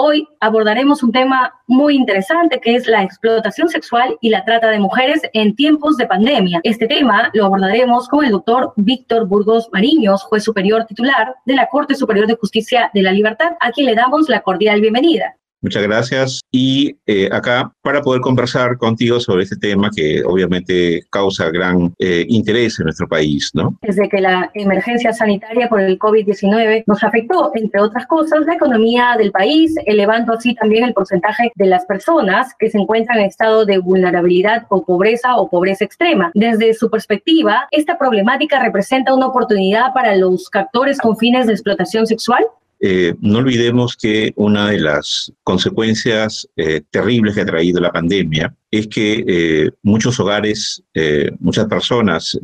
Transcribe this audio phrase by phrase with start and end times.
[0.00, 4.78] Hoy abordaremos un tema muy interesante que es la explotación sexual y la trata de
[4.78, 6.60] mujeres en tiempos de pandemia.
[6.62, 11.66] Este tema lo abordaremos con el doctor Víctor Burgos Mariños, juez superior titular de la
[11.66, 15.34] Corte Superior de Justicia de la Libertad, a quien le damos la cordial bienvenida.
[15.60, 16.40] Muchas gracias.
[16.52, 22.24] Y eh, acá para poder conversar contigo sobre este tema que obviamente causa gran eh,
[22.28, 23.76] interés en nuestro país, ¿no?
[23.82, 29.14] Desde que la emergencia sanitaria por el COVID-19 nos afectó, entre otras cosas, la economía
[29.18, 33.64] del país, elevando así también el porcentaje de las personas que se encuentran en estado
[33.64, 36.30] de vulnerabilidad o pobreza o pobreza extrema.
[36.34, 42.06] Desde su perspectiva, ¿esta problemática representa una oportunidad para los captores con fines de explotación
[42.06, 42.44] sexual?
[42.80, 48.54] Eh, no olvidemos que una de las consecuencias eh, terribles que ha traído la pandemia
[48.70, 50.82] es que eh, muchos hogares,
[51.40, 52.38] muchas personas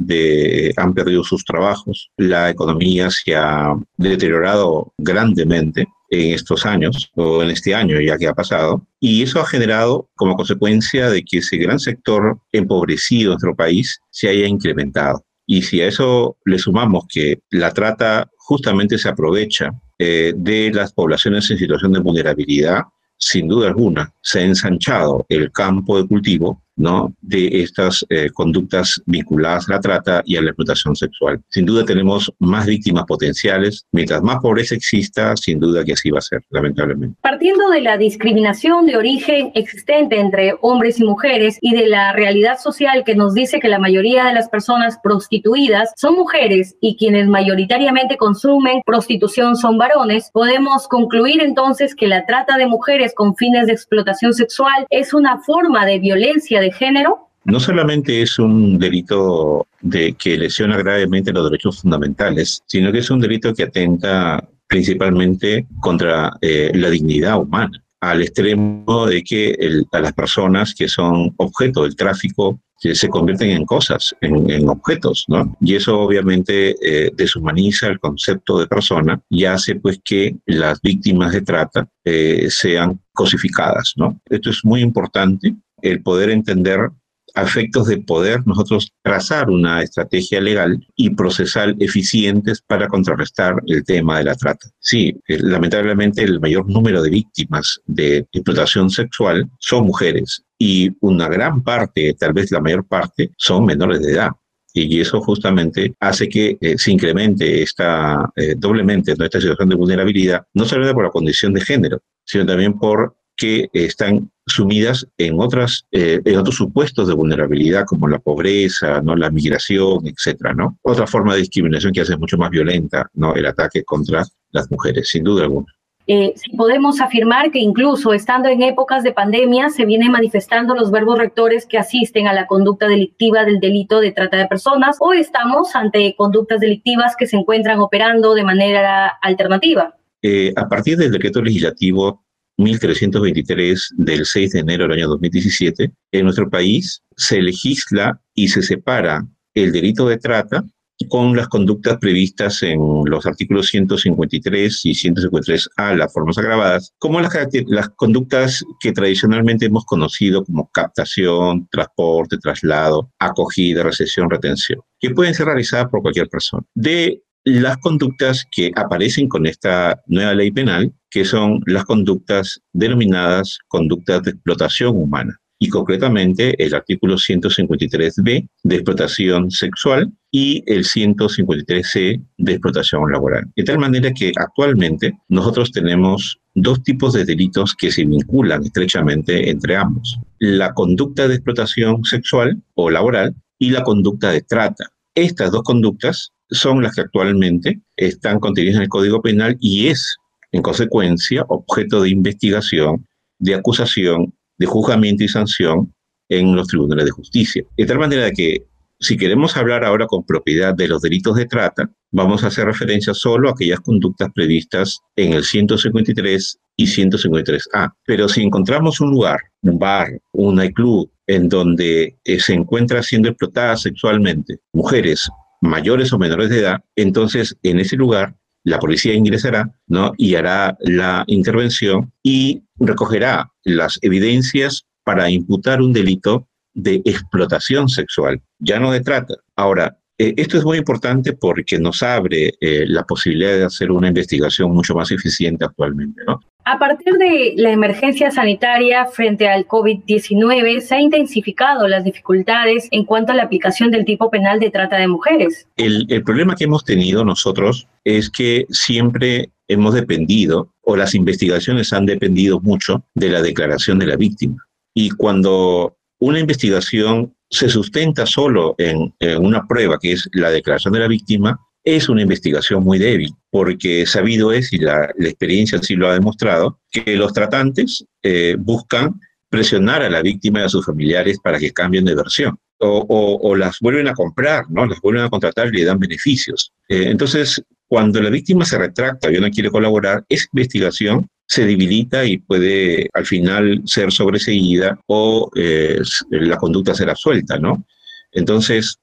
[0.77, 7.51] han perdido sus trabajos, la economía se ha deteriorado grandemente en estos años o en
[7.51, 11.59] este año ya que ha pasado y eso ha generado como consecuencia de que ese
[11.59, 15.23] gran sector empobrecido en nuestro país se haya incrementado.
[15.47, 20.93] Y si a eso le sumamos que la trata justamente se aprovecha eh, de las
[20.93, 22.83] poblaciones en situación de vulnerabilidad,
[23.17, 27.13] sin duda alguna, se ha ensanchado el campo de cultivo ¿no?
[27.21, 31.41] de estas eh, conductas vinculadas a la trata y a la explotación sexual.
[31.49, 33.87] Sin duda tenemos más víctimas potenciales.
[33.93, 37.17] Mientras más pobreza exista, sin duda que así va a ser, lamentablemente.
[37.21, 42.59] Partiendo de la discriminación de origen existente entre hombres y mujeres y de la realidad
[42.59, 47.29] social que nos dice que la mayoría de las personas prostituidas son mujeres y quienes
[47.29, 53.67] mayoritariamente consumen prostitución son varones, podemos concluir entonces que la trata de mujeres con fines
[53.67, 57.29] de explotación sexual es una forma de violencia género?
[57.45, 63.11] No solamente es un delito de que lesiona gravemente los derechos fundamentales, sino que es
[63.11, 69.57] un delito que atenta principalmente contra eh, la dignidad humana, al extremo de que
[69.93, 72.59] a las personas que son objeto del tráfico
[72.93, 75.57] se convierten en cosas, en, objetos, ¿no?
[75.61, 81.33] Y eso obviamente eh, deshumaniza el concepto de persona y hace pues que las víctimas
[81.33, 84.21] de trata eh, sean cosificadas, ¿no?
[84.29, 86.91] Esto es muy importante el poder entender
[87.35, 93.85] a efectos de poder nosotros trazar una estrategia legal y procesal eficientes para contrarrestar el
[93.85, 94.69] tema de la trata.
[94.79, 101.29] Sí, eh, lamentablemente el mayor número de víctimas de explotación sexual son mujeres y una
[101.29, 104.31] gran parte, tal vez la mayor parte, son menores de edad
[104.75, 110.43] y eso justamente hace que eh, se incremente esta, eh, doblemente nuestra situación de vulnerabilidad,
[110.53, 115.87] no solamente por la condición de género, sino también por que están sumidas en, otras,
[115.91, 119.17] eh, en otros supuestos de vulnerabilidad como la pobreza, ¿no?
[119.17, 120.79] la migración, etcétera, ¿no?
[120.83, 123.35] Otra forma de discriminación que hace mucho más violenta ¿no?
[123.35, 125.67] el ataque contra las mujeres, sin duda alguna.
[126.07, 130.91] Eh, si podemos afirmar que incluso estando en épocas de pandemia se vienen manifestando los
[130.91, 135.15] verbos rectores que asisten a la conducta delictiva del delito de trata de personas o
[135.15, 139.97] estamos ante conductas delictivas que se encuentran operando de manera alternativa.
[140.21, 142.24] Eh, a partir del decreto legislativo
[142.57, 148.63] 1323 del 6 de enero del año 2017, en nuestro país se legisla y se
[148.63, 150.65] separa el delito de trata
[151.09, 157.33] con las conductas previstas en los artículos 153 y 153A, las formas agravadas, como las,
[157.67, 165.35] las conductas que tradicionalmente hemos conocido como captación, transporte, traslado, acogida, recesión, retención, que pueden
[165.35, 166.65] ser realizadas por cualquier persona.
[166.75, 173.59] De las conductas que aparecen con esta nueva ley penal, que son las conductas denominadas
[173.69, 182.23] conductas de explotación humana y concretamente el artículo 153b de explotación sexual y el 153c
[182.39, 183.45] de explotación laboral.
[183.55, 189.49] De tal manera que actualmente nosotros tenemos dos tipos de delitos que se vinculan estrechamente
[189.49, 190.19] entre ambos.
[190.39, 194.91] La conducta de explotación sexual o laboral y la conducta de trata.
[195.15, 200.17] Estas dos conductas son las que actualmente están contenidas en el Código Penal y es,
[200.53, 203.07] en consecuencia, objeto de investigación,
[203.39, 205.93] de acusación, de juzgamiento y sanción
[206.29, 207.63] en los tribunales de justicia.
[207.77, 208.65] De tal manera que
[209.01, 213.13] si queremos hablar ahora con propiedad de los delitos de trata, vamos a hacer referencia
[213.13, 217.93] solo a aquellas conductas previstas en el 153 y 153A.
[218.07, 223.29] Pero si encontramos un lugar, un bar, un nightclub, en donde eh, se encuentra siendo
[223.29, 225.29] explotada sexualmente mujeres
[225.65, 230.13] mayores o menores de edad, entonces en ese lugar la policía ingresará ¿no?
[230.17, 238.43] y hará la intervención y recogerá las evidencias para imputar un delito de explotación sexual,
[238.59, 239.35] ya no de trata.
[239.55, 244.09] Ahora, eh, esto es muy importante porque nos abre eh, la posibilidad de hacer una
[244.09, 246.23] investigación mucho más eficiente actualmente.
[246.27, 246.41] ¿no?
[246.67, 253.05] A partir de la emergencia sanitaria frente al COVID-19, se han intensificado las dificultades en
[253.05, 255.69] cuanto a la aplicación del tipo penal de trata de mujeres.
[255.77, 262.07] El, problema que hemos tenido nosotros es que siempre hemos dependido, o las investigaciones han
[262.07, 264.57] dependido mucho de la declaración de la víctima.
[264.95, 271.01] Y cuando una investigación se sustenta solo en, una prueba, que es la declaración de
[271.01, 275.95] la víctima, es una investigación muy débil, porque sabido es, y la, la experiencia sí
[275.95, 280.85] lo ha demostrado, que los tratantes eh, buscan presionar a la víctima y a sus
[280.85, 282.59] familiares para que cambien de versión.
[282.79, 284.87] O, o, o, las vuelven a comprar, ¿no?
[284.87, 286.73] Las vuelven a contratar y le dan beneficios.
[286.89, 292.25] Eh, entonces, cuando la víctima se retracta y no quiere colaborar, esa investigación se debilita
[292.25, 297.87] y puede al final ser sobreseída o eh, la conducta será suelta, ¿no?
[298.33, 298.99] Entonces,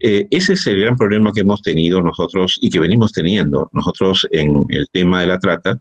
[0.00, 4.26] eh, ese es el gran problema que hemos tenido nosotros y que venimos teniendo nosotros
[4.30, 5.80] en el tema de la trata,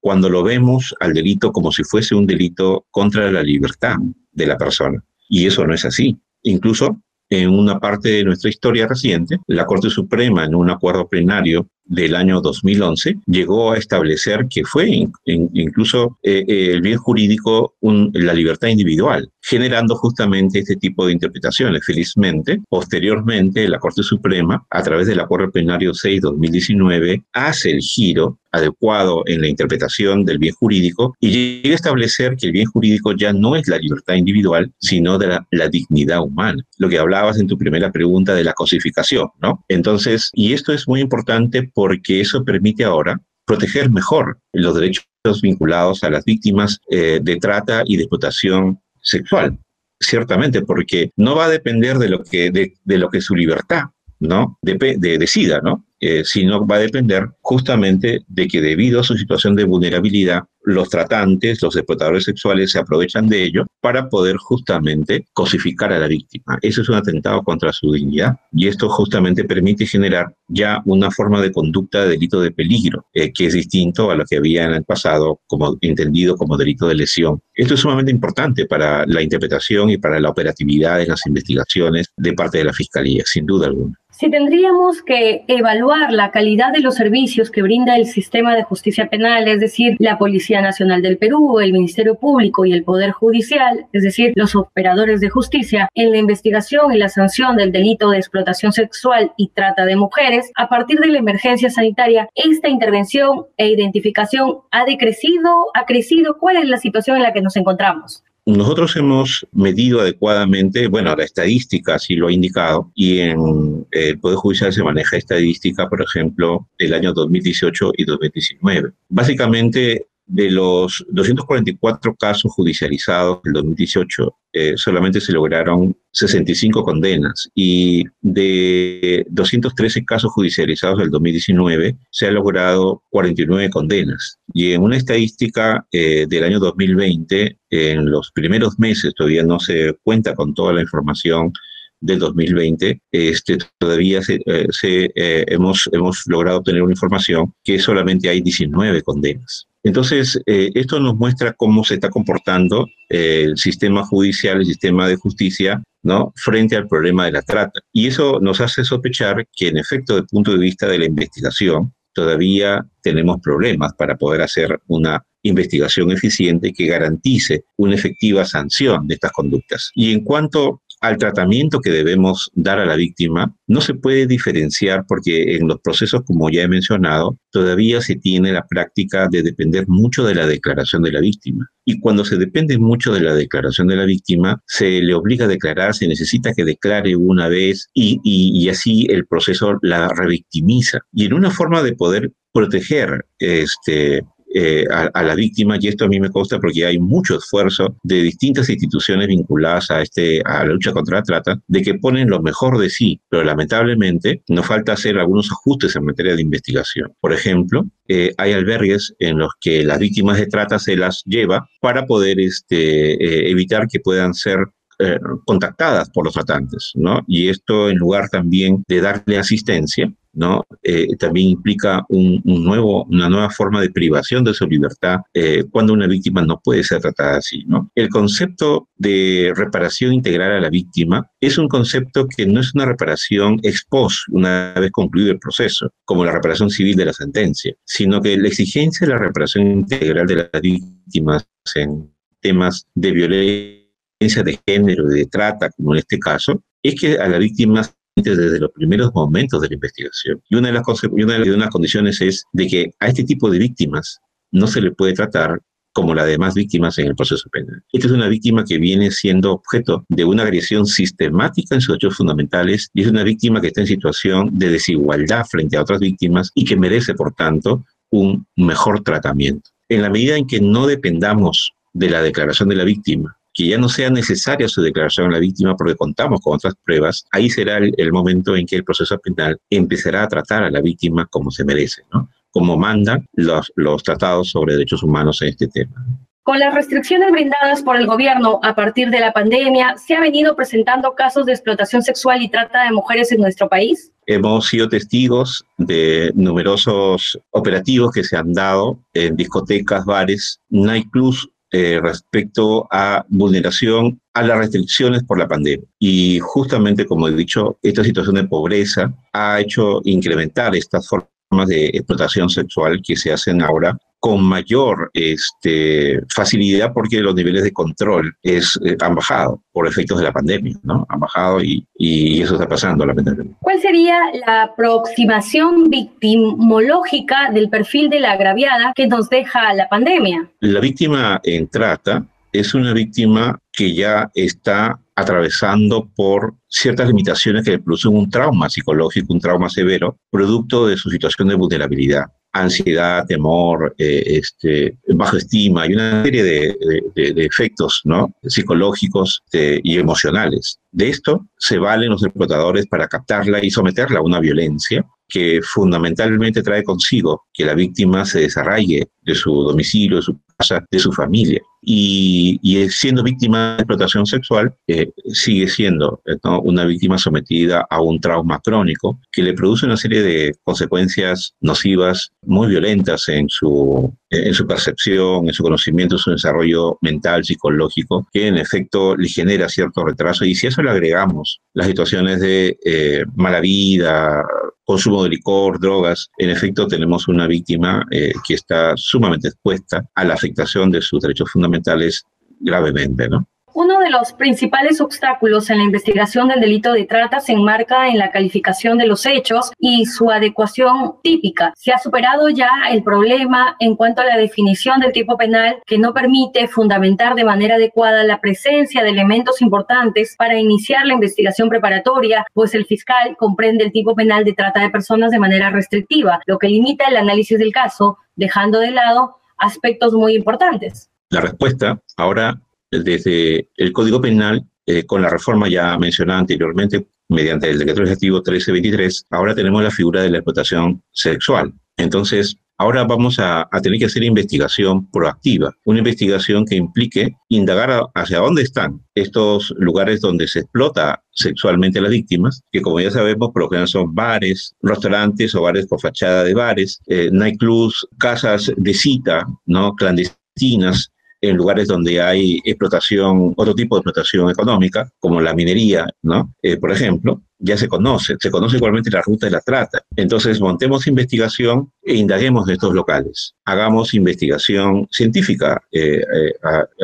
[0.00, 3.96] cuando lo vemos al delito como si fuese un delito contra la libertad
[4.32, 5.02] de la persona.
[5.28, 6.16] Y eso no es así.
[6.42, 7.00] Incluso
[7.30, 12.14] en una parte de nuestra historia reciente, la Corte Suprema, en un acuerdo plenario del
[12.14, 17.74] año 2011, llegó a establecer que fue in, in, incluso eh, eh, el bien jurídico
[17.80, 21.84] la libertad individual, generando justamente este tipo de interpretaciones.
[21.84, 29.22] Felizmente, posteriormente, la Corte Suprema, a través del acuerdo plenario 6-2019, hace el giro adecuado
[29.26, 33.32] en la interpretación del bien jurídico y llega a establecer que el bien jurídico ya
[33.32, 36.62] no es la libertad individual, sino de la, la, dignidad humana.
[36.78, 39.64] Lo que hablabas en tu primera pregunta de la cosificación, ¿no?
[39.68, 45.06] Entonces, y esto es muy importante porque eso permite ahora proteger mejor los derechos
[45.40, 49.56] vinculados a las víctimas eh, de trata y de explotación sexual.
[50.00, 53.82] Ciertamente, porque no va a depender de lo que, de, de lo que su libertad,
[54.18, 54.58] ¿no?
[54.60, 55.86] De, de, decida, ¿no?
[56.00, 60.90] Eh, sino va a depender justamente de que debido a su situación de vulnerabilidad, los
[60.90, 66.58] tratantes, los explotadores sexuales se aprovechan de ello para poder justamente cosificar a la víctima.
[66.62, 71.40] Eso es un atentado contra su dignidad y esto justamente permite generar ya una forma
[71.40, 74.74] de conducta de delito de peligro, eh, que es distinto a lo que había en
[74.74, 77.40] el pasado como entendido como delito de lesión.
[77.54, 82.34] Esto es sumamente importante para la interpretación y para la operatividad en las investigaciones de
[82.34, 83.98] parte de la Fiscalía, sin duda alguna.
[84.18, 89.08] Si tendríamos que evaluar la calidad de los servicios que brinda el sistema de justicia
[89.08, 93.86] penal, es decir, la Policía Nacional del Perú, el Ministerio Público y el Poder Judicial,
[93.92, 98.16] es decir, los operadores de justicia, en la investigación y la sanción del delito de
[98.16, 103.68] explotación sexual y trata de mujeres, a partir de la emergencia sanitaria, esta intervención e
[103.68, 106.38] identificación ha decrecido, ha crecido.
[106.38, 108.24] ¿Cuál es la situación en la que nos encontramos?
[108.56, 114.38] Nosotros hemos medido adecuadamente, bueno, la estadística así lo ha indicado, y en el Poder
[114.38, 118.92] Judicial se maneja estadística, por ejemplo, del año 2018 y 2019.
[119.10, 128.04] Básicamente, de los 244 casos judicializados del 2018, eh, solamente se lograron 65 condenas y
[128.20, 134.38] de 213 casos judicializados del 2019 se han logrado 49 condenas.
[134.52, 139.94] Y en una estadística eh, del año 2020, en los primeros meses todavía no se
[140.02, 141.52] cuenta con toda la información
[142.00, 147.78] del 2020, este, todavía se, eh, se, eh, hemos, hemos logrado tener una información que
[147.78, 149.67] solamente hay 19 condenas.
[149.82, 155.08] Entonces, eh, esto nos muestra cómo se está comportando eh, el sistema judicial, el sistema
[155.08, 156.32] de justicia, ¿no?
[156.36, 157.80] Frente al problema de la trata.
[157.92, 161.06] Y eso nos hace sospechar que, en efecto, desde el punto de vista de la
[161.06, 169.06] investigación, todavía tenemos problemas para poder hacer una investigación eficiente que garantice una efectiva sanción
[169.06, 169.90] de estas conductas.
[169.94, 175.04] Y en cuanto al tratamiento que debemos dar a la víctima, no se puede diferenciar
[175.06, 179.86] porque en los procesos, como ya he mencionado, todavía se tiene la práctica de depender
[179.88, 181.68] mucho de la declaración de la víctima.
[181.84, 185.48] Y cuando se depende mucho de la declaración de la víctima, se le obliga a
[185.48, 191.00] declarar, se necesita que declare una vez y, y, y así el proceso la revictimiza.
[191.12, 194.22] Y en una forma de poder proteger este,
[194.54, 197.96] eh, a, a, la víctima y esto a mí me consta porque hay mucho esfuerzo
[198.02, 202.30] de distintas instituciones vinculadas a, este, a la lucha contra la trata de que ponen
[202.30, 207.12] lo mejor de sí, pero lamentablemente nos falta hacer algunos ajustes en materia de investigación.
[207.20, 211.68] Por ejemplo, eh, hay albergues en los que las víctimas de trata se las lleva
[211.80, 214.58] para poder este, eh, evitar que puedan ser
[214.98, 217.22] eh, contactadas por los tratantes, ¿no?
[217.26, 220.64] Y esto en lugar también de darle asistencia, ¿no?
[220.82, 226.42] Eh, también implica una nueva forma de privación de su libertad eh, cuando una víctima
[226.42, 227.64] no puede ser tratada así.
[227.66, 227.90] ¿no?
[227.94, 232.86] El concepto de reparación integral a la víctima es un concepto que no es una
[232.86, 237.74] reparación ex post, una vez concluido el proceso, como la reparación civil de la sentencia,
[237.84, 243.77] sino que la exigencia de la reparación integral de las víctimas en temas de violencia
[244.20, 247.82] de género y de trata, como en este caso, es que a la víctima
[248.16, 250.42] desde los primeros momentos de la investigación.
[250.48, 253.58] Y una de las, una de las condiciones es de que a este tipo de
[253.58, 254.18] víctimas
[254.50, 255.60] no se le puede tratar
[255.92, 257.82] como las demás víctimas en el proceso penal.
[257.92, 262.16] Esta es una víctima que viene siendo objeto de una agresión sistemática en sus hechos
[262.16, 266.50] fundamentales y es una víctima que está en situación de desigualdad frente a otras víctimas
[266.54, 269.70] y que merece, por tanto, un mejor tratamiento.
[269.88, 273.76] En la medida en que no dependamos de la declaración de la víctima que ya
[273.76, 277.78] no sea necesaria su declaración a la víctima porque contamos con otras pruebas, ahí será
[277.78, 281.64] el, momento en que el proceso penal empezará a tratar a la víctima como se
[281.64, 282.30] merece, ¿no?
[282.50, 286.06] como mandan los, los tratados sobre derechos humanos en este tema.
[286.44, 290.54] Con las restricciones brindadas por el gobierno a partir de la pandemia, ¿se ha venido
[290.54, 294.12] presentando casos de explotación sexual y trata de mujeres en nuestro país?
[294.26, 302.00] Hemos sido testigos de numerosos operativos que se han dado en discotecas, bares, nightclubs eh,
[302.02, 305.86] respecto a vulneración a las restricciones por la pandemia.
[305.98, 311.86] Y justamente, como he dicho, esta situación de pobreza ha hecho incrementar estas formas de
[311.88, 318.34] explotación sexual que se hacen ahora con mayor este, facilidad porque los niveles de control
[318.42, 321.06] es, eh, han bajado por efectos de la pandemia, ¿no?
[321.08, 323.56] Han bajado y, y eso está pasando, lamentablemente.
[323.60, 330.50] ¿Cuál sería la aproximación victimológica del perfil de la agraviada que nos deja la pandemia?
[330.60, 337.72] La víctima en trata es una víctima que ya está atravesando por ciertas limitaciones que
[337.72, 343.26] le producen un trauma psicológico, un trauma severo, producto de su situación de vulnerabilidad ansiedad,
[343.26, 346.76] temor, eh, este, baja estima y una serie de,
[347.14, 348.32] efectos ¿no?
[348.42, 350.78] psicológicos este, y emocionales.
[350.90, 356.62] De esto se valen los explotadores para captarla y someterla a una violencia que fundamentalmente
[356.62, 361.12] trae consigo que la víctima se desarraigue de su domicilio, de su casa, de su
[361.12, 361.60] familia.
[361.80, 366.20] Y, siendo víctima de explotación sexual, eh, sigue siendo
[366.62, 372.32] una víctima sometida a un trauma crónico que le produce una serie de consecuencias nocivas
[372.42, 378.26] muy violentas en su, en su percepción, en su conocimiento, en su desarrollo mental, psicológico,
[378.32, 380.44] que en efecto le genera cierto retraso.
[380.44, 384.44] Y si a eso le agregamos las situaciones de eh, mala vida,
[384.84, 390.24] consumo de licor, drogas, en efecto tenemos una víctima eh, que está sumamente expuesta a
[390.24, 392.24] la afectación de sus derechos fundamentales
[392.60, 393.46] gravemente, ¿no?
[393.74, 398.18] Uno de los principales obstáculos en la investigación del delito de trata se enmarca en
[398.18, 401.72] la calificación de los hechos y su adecuación típica.
[401.76, 405.98] Se ha superado ya el problema en cuanto a la definición del tipo penal que
[405.98, 411.68] no permite fundamentar de manera adecuada la presencia de elementos importantes para iniciar la investigación
[411.68, 416.40] preparatoria, pues el fiscal comprende el tipo penal de trata de personas de manera restrictiva,
[416.46, 421.10] lo que limita el análisis del caso, dejando de lado aspectos muy importantes.
[421.30, 422.60] La respuesta ahora
[422.90, 428.38] desde el Código Penal, eh, con la reforma ya mencionada anteriormente, mediante el decreto legislativo
[428.38, 431.74] 1323, ahora tenemos la figura de la explotación sexual.
[431.96, 438.38] Entonces, ahora vamos a, tener que hacer investigación proactiva, una investigación que implique indagar hacia
[438.38, 443.50] dónde están estos lugares donde se explota sexualmente a las víctimas, que como ya sabemos,
[443.52, 448.72] por lo general son bares, restaurantes o bares con fachada de bares, eh, nightclubs, casas
[448.76, 449.94] de cita, ¿no?
[449.94, 456.54] clandestinas, en lugares donde hay explotación, otro tipo de explotación económica, como la minería, ¿no?
[456.62, 460.02] Eh, por ejemplo, ya se conoce, se conoce igualmente la ruta de la trata.
[460.16, 463.54] Entonces, montemos investigación e indaguemos de estos locales.
[463.64, 466.52] Hagamos investigación científica, eh, eh,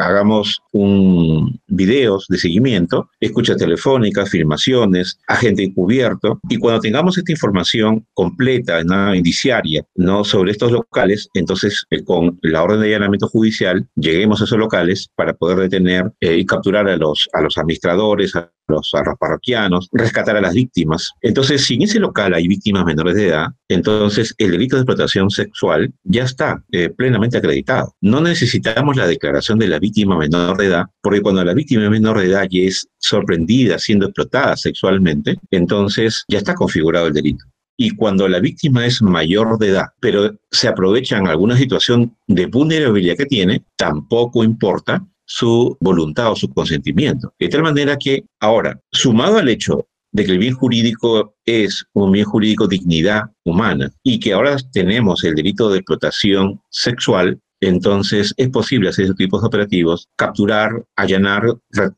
[0.00, 8.06] hagamos un videos de seguimiento, escuchas telefónicas, filmaciones, agente encubierto, y cuando tengamos esta información
[8.14, 8.80] completa,
[9.14, 10.24] indiciaria, ¿no?
[10.24, 15.08] sobre estos locales, entonces eh, con la orden de allanamiento judicial lleguemos a esos locales
[15.16, 19.88] para poder detener y capturar a los, a los administradores, a los, a los parroquianos,
[19.92, 21.12] rescatar a las víctimas.
[21.20, 25.30] Entonces, si en ese local hay víctimas menores de edad, entonces el delito de explotación
[25.30, 27.94] sexual ya está eh, plenamente acreditado.
[28.00, 32.18] No necesitamos la declaración de la víctima menor de edad, porque cuando la víctima menor
[32.18, 37.44] de edad ya es sorprendida siendo explotada sexualmente, entonces ya está configurado el delito.
[37.76, 42.46] Y cuando la víctima es mayor de edad, pero se aprovecha en alguna situación de
[42.46, 47.32] vulnerabilidad que tiene, tampoco importa su voluntad o su consentimiento.
[47.38, 52.12] De tal manera que ahora, sumado al hecho de que el bien jurídico es un
[52.12, 58.48] bien jurídico dignidad humana y que ahora tenemos el delito de explotación sexual, entonces es
[58.50, 61.42] posible hacer ese tipo de operativos, capturar, allanar,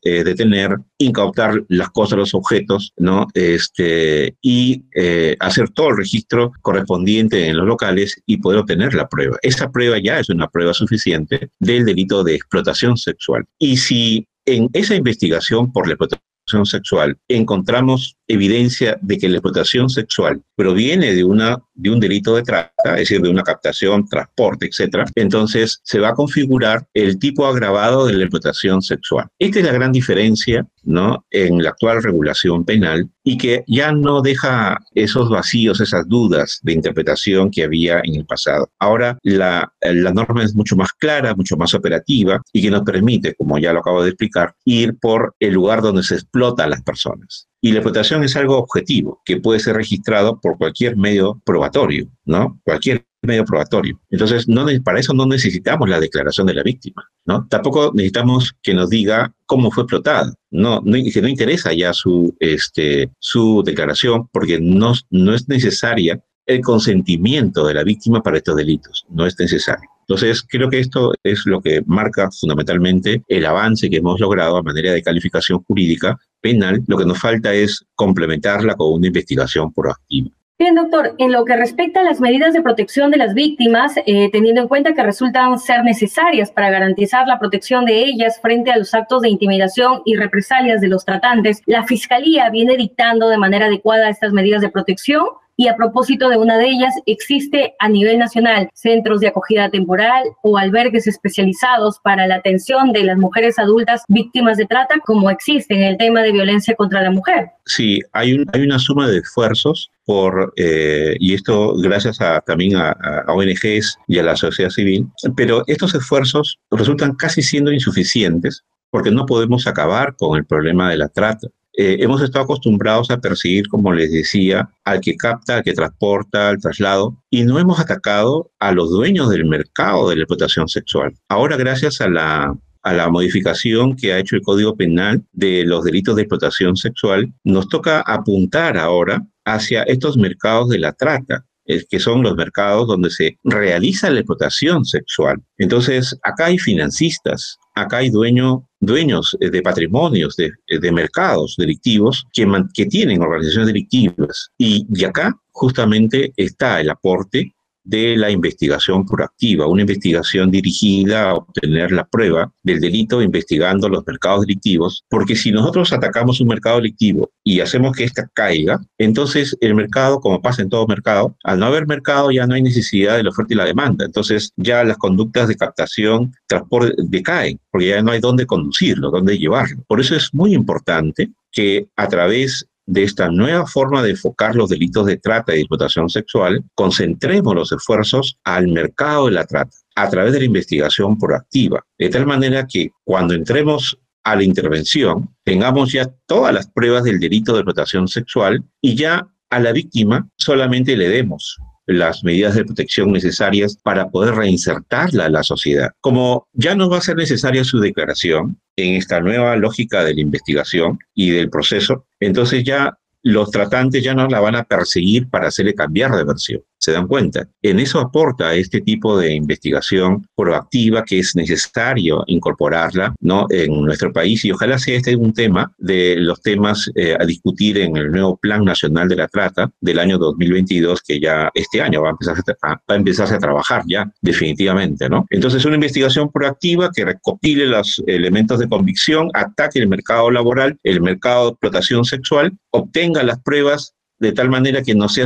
[0.03, 3.27] eh, detener, incautar las cosas, los objetos, ¿no?
[3.33, 9.07] Este, y eh, hacer todo el registro correspondiente en los locales y poder obtener la
[9.07, 9.37] prueba.
[9.43, 13.45] Esa prueba ya es una prueba suficiente del delito de explotación sexual.
[13.59, 16.27] Y si en esa investigación por la explotación
[16.65, 17.17] sexual.
[17.27, 22.93] Encontramos evidencia de que la explotación sexual proviene de, una, de un delito de trata,
[22.93, 28.05] es decir, de una captación, transporte, etc., entonces se va a configurar el tipo agravado
[28.05, 29.27] de la explotación sexual.
[29.39, 31.25] Esta es la gran diferencia ¿no?
[31.31, 36.73] en la actual regulación penal y que ya no deja esos vacíos, esas dudas de
[36.73, 38.71] interpretación que había en el pasado.
[38.79, 43.35] Ahora la, la norma es mucho más clara, mucho más operativa y que nos permite,
[43.35, 46.81] como ya lo acabo de explicar, ir por el lugar donde se explota a las
[46.83, 47.47] personas.
[47.61, 52.59] Y la explotación es algo objetivo, que puede ser registrado por cualquier medio probatorio, ¿no?
[52.63, 53.99] Cualquier medio probatorio.
[54.09, 57.47] Entonces, no, para eso no necesitamos la declaración de la víctima, ¿no?
[57.49, 60.33] Tampoco necesitamos que nos diga cómo fue explotada.
[60.51, 66.23] No, no, que no interesa ya su, este, su declaración porque no, no es necesaria
[66.45, 69.05] el consentimiento de la víctima para estos delitos.
[69.09, 69.89] No es necesario.
[70.07, 74.63] Entonces, creo que esto es lo que marca fundamentalmente el avance que hemos logrado a
[74.63, 76.81] manera de calificación jurídica penal.
[76.87, 80.29] Lo que nos falta es complementarla con una investigación proactiva.
[80.59, 84.31] Bien, doctor, en lo que respecta a las medidas de protección de las víctimas, eh,
[84.31, 88.77] teniendo en cuenta que resultan ser necesarias para garantizar la protección de ellas frente a
[88.77, 93.67] los actos de intimidación y represalias de los tratantes, la Fiscalía viene dictando de manera
[93.67, 95.25] adecuada estas medidas de protección
[95.57, 100.23] y a propósito de una de ellas, existe a nivel nacional centros de acogida temporal
[100.43, 105.73] o albergues especializados para la atención de las mujeres adultas víctimas de trata, como existe
[105.73, 107.49] en el tema de violencia contra la mujer.
[107.65, 112.95] Sí, hay, una suma de esfuerzos por, eh, y esto gracias a, también a,
[113.27, 119.25] ONGs y a la sociedad civil, pero estos esfuerzos resultan casi siendo insuficientes porque no
[119.25, 121.47] podemos acabar con el problema de la trata.
[121.79, 126.49] Eh, hemos estado acostumbrados a perseguir, como les decía, al que capta, al que transporta,
[126.49, 131.13] al traslado, y no hemos atacado a los dueños del mercado de la explotación sexual.
[131.29, 135.83] Ahora, gracias a la, a la modificación que ha hecho el Código Penal de los
[135.83, 141.45] delitos de explotación sexual, nos toca apuntar ahora hacia estos mercados de la trata,
[141.89, 145.43] que son los mercados donde se realiza la explotación sexual.
[145.57, 148.61] Entonces, acá hay financistas, acá hay dueños
[149.39, 154.51] eh, de patrimonios, de, eh, de mercados delictivos que, que, tienen organizaciones delictivas.
[154.57, 157.55] Y, y acá justamente está el aporte
[157.87, 164.05] de la investigación proactiva, una investigación dirigida a obtener la prueba del delito investigando los
[164.05, 169.55] mercados delictivos, porque si nosotros atacamos un mercado delictivo y hacemos que ésta caiga, entonces
[169.61, 173.15] el mercado, como pasa en todo mercado, al no haber mercado ya no hay necesidad
[173.15, 177.87] de la oferta y la demanda, entonces ya las conductas de captación, transporte decaen, porque
[177.87, 179.81] ya no hay dónde conducirlo, dónde llevarlo.
[179.87, 184.69] Por eso es muy importante que a través de esta nueva forma de enfocar los
[184.69, 190.09] delitos de trata y explotación sexual, concentremos los esfuerzos al mercado de la trata a
[190.09, 195.91] través de la investigación proactiva, de tal manera que cuando entremos a la intervención tengamos
[195.91, 200.97] ya todas las pruebas del delito de explotación sexual y ya a la víctima solamente
[200.97, 205.91] le demos las medidas de protección necesarias para poder reinsertarla a la sociedad.
[206.01, 210.21] Como ya no va a ser necesaria su declaración en esta nueva lógica de la
[210.21, 215.47] investigación y del proceso, entonces ya los tratantes ya no la van a perseguir para
[215.47, 217.47] hacerle cambiar de versión se dan cuenta.
[217.61, 223.45] En eso aporta este tipo de investigación proactiva que es necesario incorporarla ¿no?
[223.49, 227.77] en nuestro país y ojalá sea este un tema de los temas eh, a discutir
[227.79, 232.01] en el nuevo Plan Nacional de la Trata del año 2022 que ya este año
[232.01, 235.09] va a, empezar a, va a empezarse a trabajar ya definitivamente.
[235.09, 235.25] ¿no?
[235.29, 241.01] Entonces una investigación proactiva que recopile los elementos de convicción, ataque el mercado laboral, el
[241.01, 245.25] mercado de explotación sexual, obtenga las pruebas de tal manera que no sea,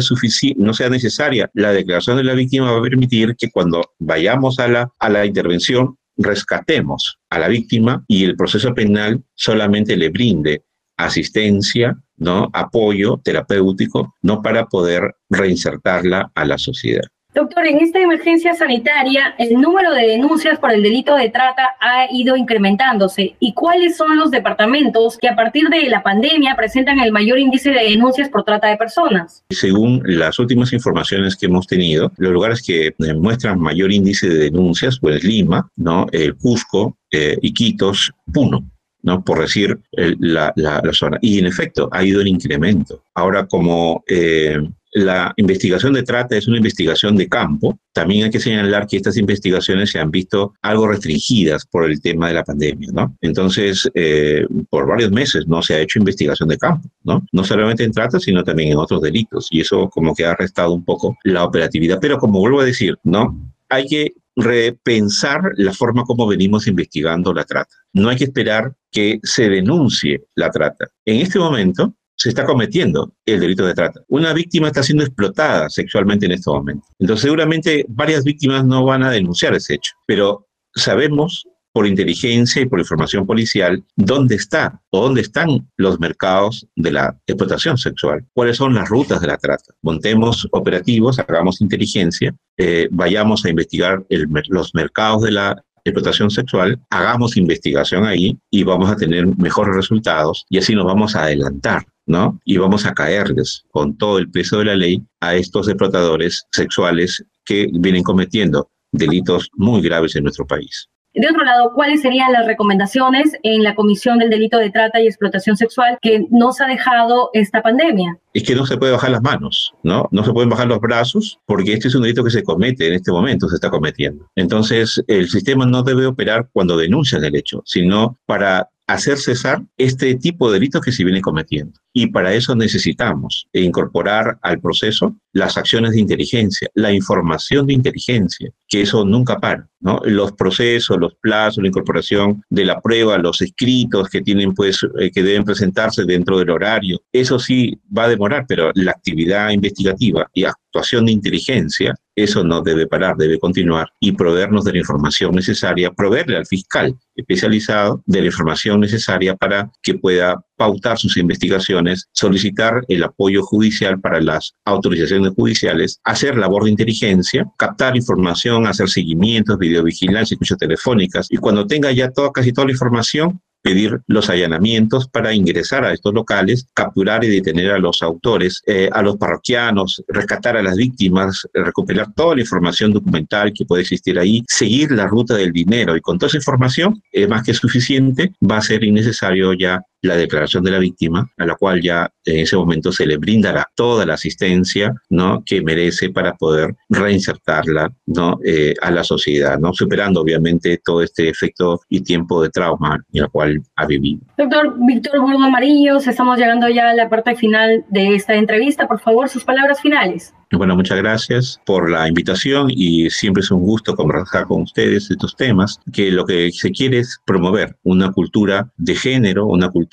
[0.58, 4.68] no sea necesaria la declaración de la víctima va a permitir que cuando vayamos a
[4.68, 10.64] la, a la intervención rescatemos a la víctima y el proceso penal solamente le brinde
[10.98, 12.50] asistencia, ¿no?
[12.54, 17.08] apoyo terapéutico, no para poder reinsertarla a la sociedad.
[17.34, 22.12] Doctor, en esta emergencia sanitaria, el número de denuncias por el delito de trata ha
[22.12, 23.36] ido incrementándose.
[23.40, 27.72] ¿Y cuáles son los departamentos que a partir de la pandemia presentan el mayor índice
[27.72, 29.46] de denuncias por trata de personas?
[29.50, 35.00] Según las últimas informaciones que hemos tenido, los lugares que muestran mayor índice de denuncias,
[35.00, 36.08] pues Lima, ¿no?
[36.12, 38.66] El Cusco, eh, Iquitos, Puno.
[39.04, 39.24] ¿no?
[39.24, 41.18] por decir la, la, zona.
[41.22, 43.02] Y en efecto, ha ido en incremento.
[43.16, 44.60] Ahora, como eh,
[44.94, 49.18] la investigación de trata es una investigación de campo, también hay que señalar que estas
[49.18, 53.16] investigaciones se han visto algo restringidas por el tema de la pandemia, ¿no?
[53.22, 57.26] Entonces, eh, por varios meses no se ha hecho investigación de campo, ¿no?
[57.32, 59.48] No solamente en trata, sino también en otros delitos.
[59.52, 62.00] Y eso como que ha restado un poco la operatividad.
[62.00, 63.38] Pero como vuelvo a decir, ¿no?
[63.70, 67.76] Hay que repensar la forma como venimos investigando la trata.
[67.94, 70.88] No hay que esperar que se denuncie la trata.
[71.06, 74.02] En este momento se está cometiendo el delito de trata.
[74.08, 76.86] Una víctima está siendo explotada sexualmente en este momento.
[77.00, 82.66] Entonces seguramente varias víctimas no van a denunciar ese hecho, pero sabemos por inteligencia y
[82.66, 88.58] por información policial dónde está o dónde están los mercados de la explotación sexual, cuáles
[88.58, 89.74] son las rutas de la trata.
[89.82, 97.38] Montemos operativos, hagamos inteligencia, eh, vayamos a investigar los mercados de la explotación sexual, hagamos
[97.38, 101.86] investigación ahí y vamos a tener mejores resultados y así nos vamos a adelantar.
[102.06, 102.40] ¿No?
[102.46, 107.24] Y vamos a caerles con todo el peso de la ley a estos explotadores sexuales
[107.46, 110.90] que vienen cometiendo delitos muy graves en nuestro país.
[111.14, 115.08] De otro lado, ¿cuáles serían las recomendaciones en la Comisión del Delito de Trata y
[115.08, 118.18] Explotación Sexual que nos ha dejado esta pandemia?
[118.34, 120.08] Es que no se puede bajar las manos, ¿no?
[120.12, 122.94] No se pueden bajar los brazos porque este es un delito que se comete en
[122.94, 124.30] este momento, se está cometiendo.
[124.36, 130.16] Entonces, el sistema no debe operar cuando denuncian el hecho, sino para hacer cesar este
[130.16, 131.74] tipo de delitos que se viene cometiendo.
[131.94, 138.50] Y para eso necesitamos incorporar al proceso las acciones de inteligencia, la información de inteligencia,
[138.68, 139.68] que eso nunca para.
[140.04, 145.10] Los procesos, los plazos, la incorporación de la prueba, los escritos que tienen, pues, eh,
[145.12, 150.30] que deben presentarse dentro del horario, eso sí va a demorar, pero la actividad investigativa
[150.34, 155.34] y actuación de inteligencia, eso no debe parar, debe continuar y proveernos de la información
[155.34, 162.08] necesaria, proveerle al fiscal especializado de la información necesaria para que pueda pautar sus investigaciones,
[162.12, 168.88] solicitar el apoyo judicial para las autorizaciones judiciales, hacer labor de inteligencia, captar información, hacer
[168.88, 174.30] seguimientos, videovigilancia, escuchas telefónicas y cuando tenga ya toda, casi toda la información, pedir los
[174.30, 179.18] allanamientos para ingresar a estos locales, capturar y detener a los autores, eh, a los
[179.18, 184.92] parroquianos, rescatar a las víctimas, recuperar toda la información documental que puede existir ahí, seguir
[184.92, 185.96] la ruta del dinero.
[185.96, 190.16] Y con toda esa información es más que suficiente, va a ser innecesario ya la
[190.16, 194.06] declaración de la víctima, a la cual ya en ese momento se le brindará toda
[194.06, 195.44] la asistencia ¿no?
[195.46, 198.40] que merece para poder reinsertarla ¿no?
[198.44, 199.74] Eh, a la sociedad, ¿no?
[199.74, 204.22] superando obviamente todo este efecto y tiempo de trauma en el cual ha vivido.
[204.38, 208.88] Doctor Víctor Burgo Amarillos, estamos llegando ya a la parte final de esta entrevista.
[208.88, 210.34] Por favor, sus palabras finales.
[210.54, 215.38] Bueno, muchas gracias por la invitación y siempre es un gusto conversar con ustedes estos
[215.38, 219.91] temas, que lo que se quiere es promover una cultura de género, una cultura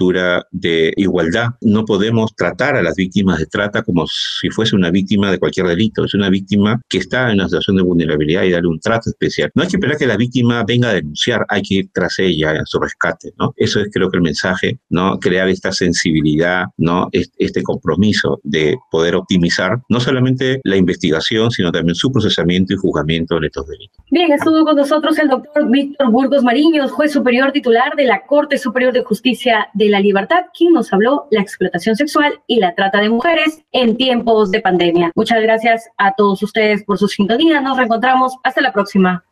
[0.52, 1.48] de igualdad.
[1.60, 5.66] No podemos tratar a las víctimas de trata como si fuese una víctima de cualquier
[5.66, 9.10] delito, es una víctima que está en una situación de vulnerabilidad y darle un trato
[9.10, 9.50] especial.
[9.54, 12.52] No hay que esperar que la víctima venga a denunciar, hay que ir tras ella
[12.52, 13.52] en su rescate, ¿no?
[13.56, 15.18] Eso es creo que el mensaje, ¿no?
[15.18, 17.08] Crear esta sensibilidad, ¿no?
[17.12, 23.40] Este compromiso de poder optimizar no solamente la investigación, sino también su procesamiento y juzgamiento
[23.40, 24.04] de estos delitos.
[24.10, 28.58] Bien, estuvo con nosotros el doctor Víctor Burgos Mariños, juez superior titular de la Corte
[28.58, 33.10] Superior de Justicia la Libertad, quien nos habló la explotación sexual y la trata de
[33.10, 35.12] mujeres en tiempos de pandemia.
[35.14, 37.60] Muchas gracias a todos ustedes por su sintonía.
[37.60, 38.36] Nos reencontramos.
[38.42, 39.24] Hasta la próxima.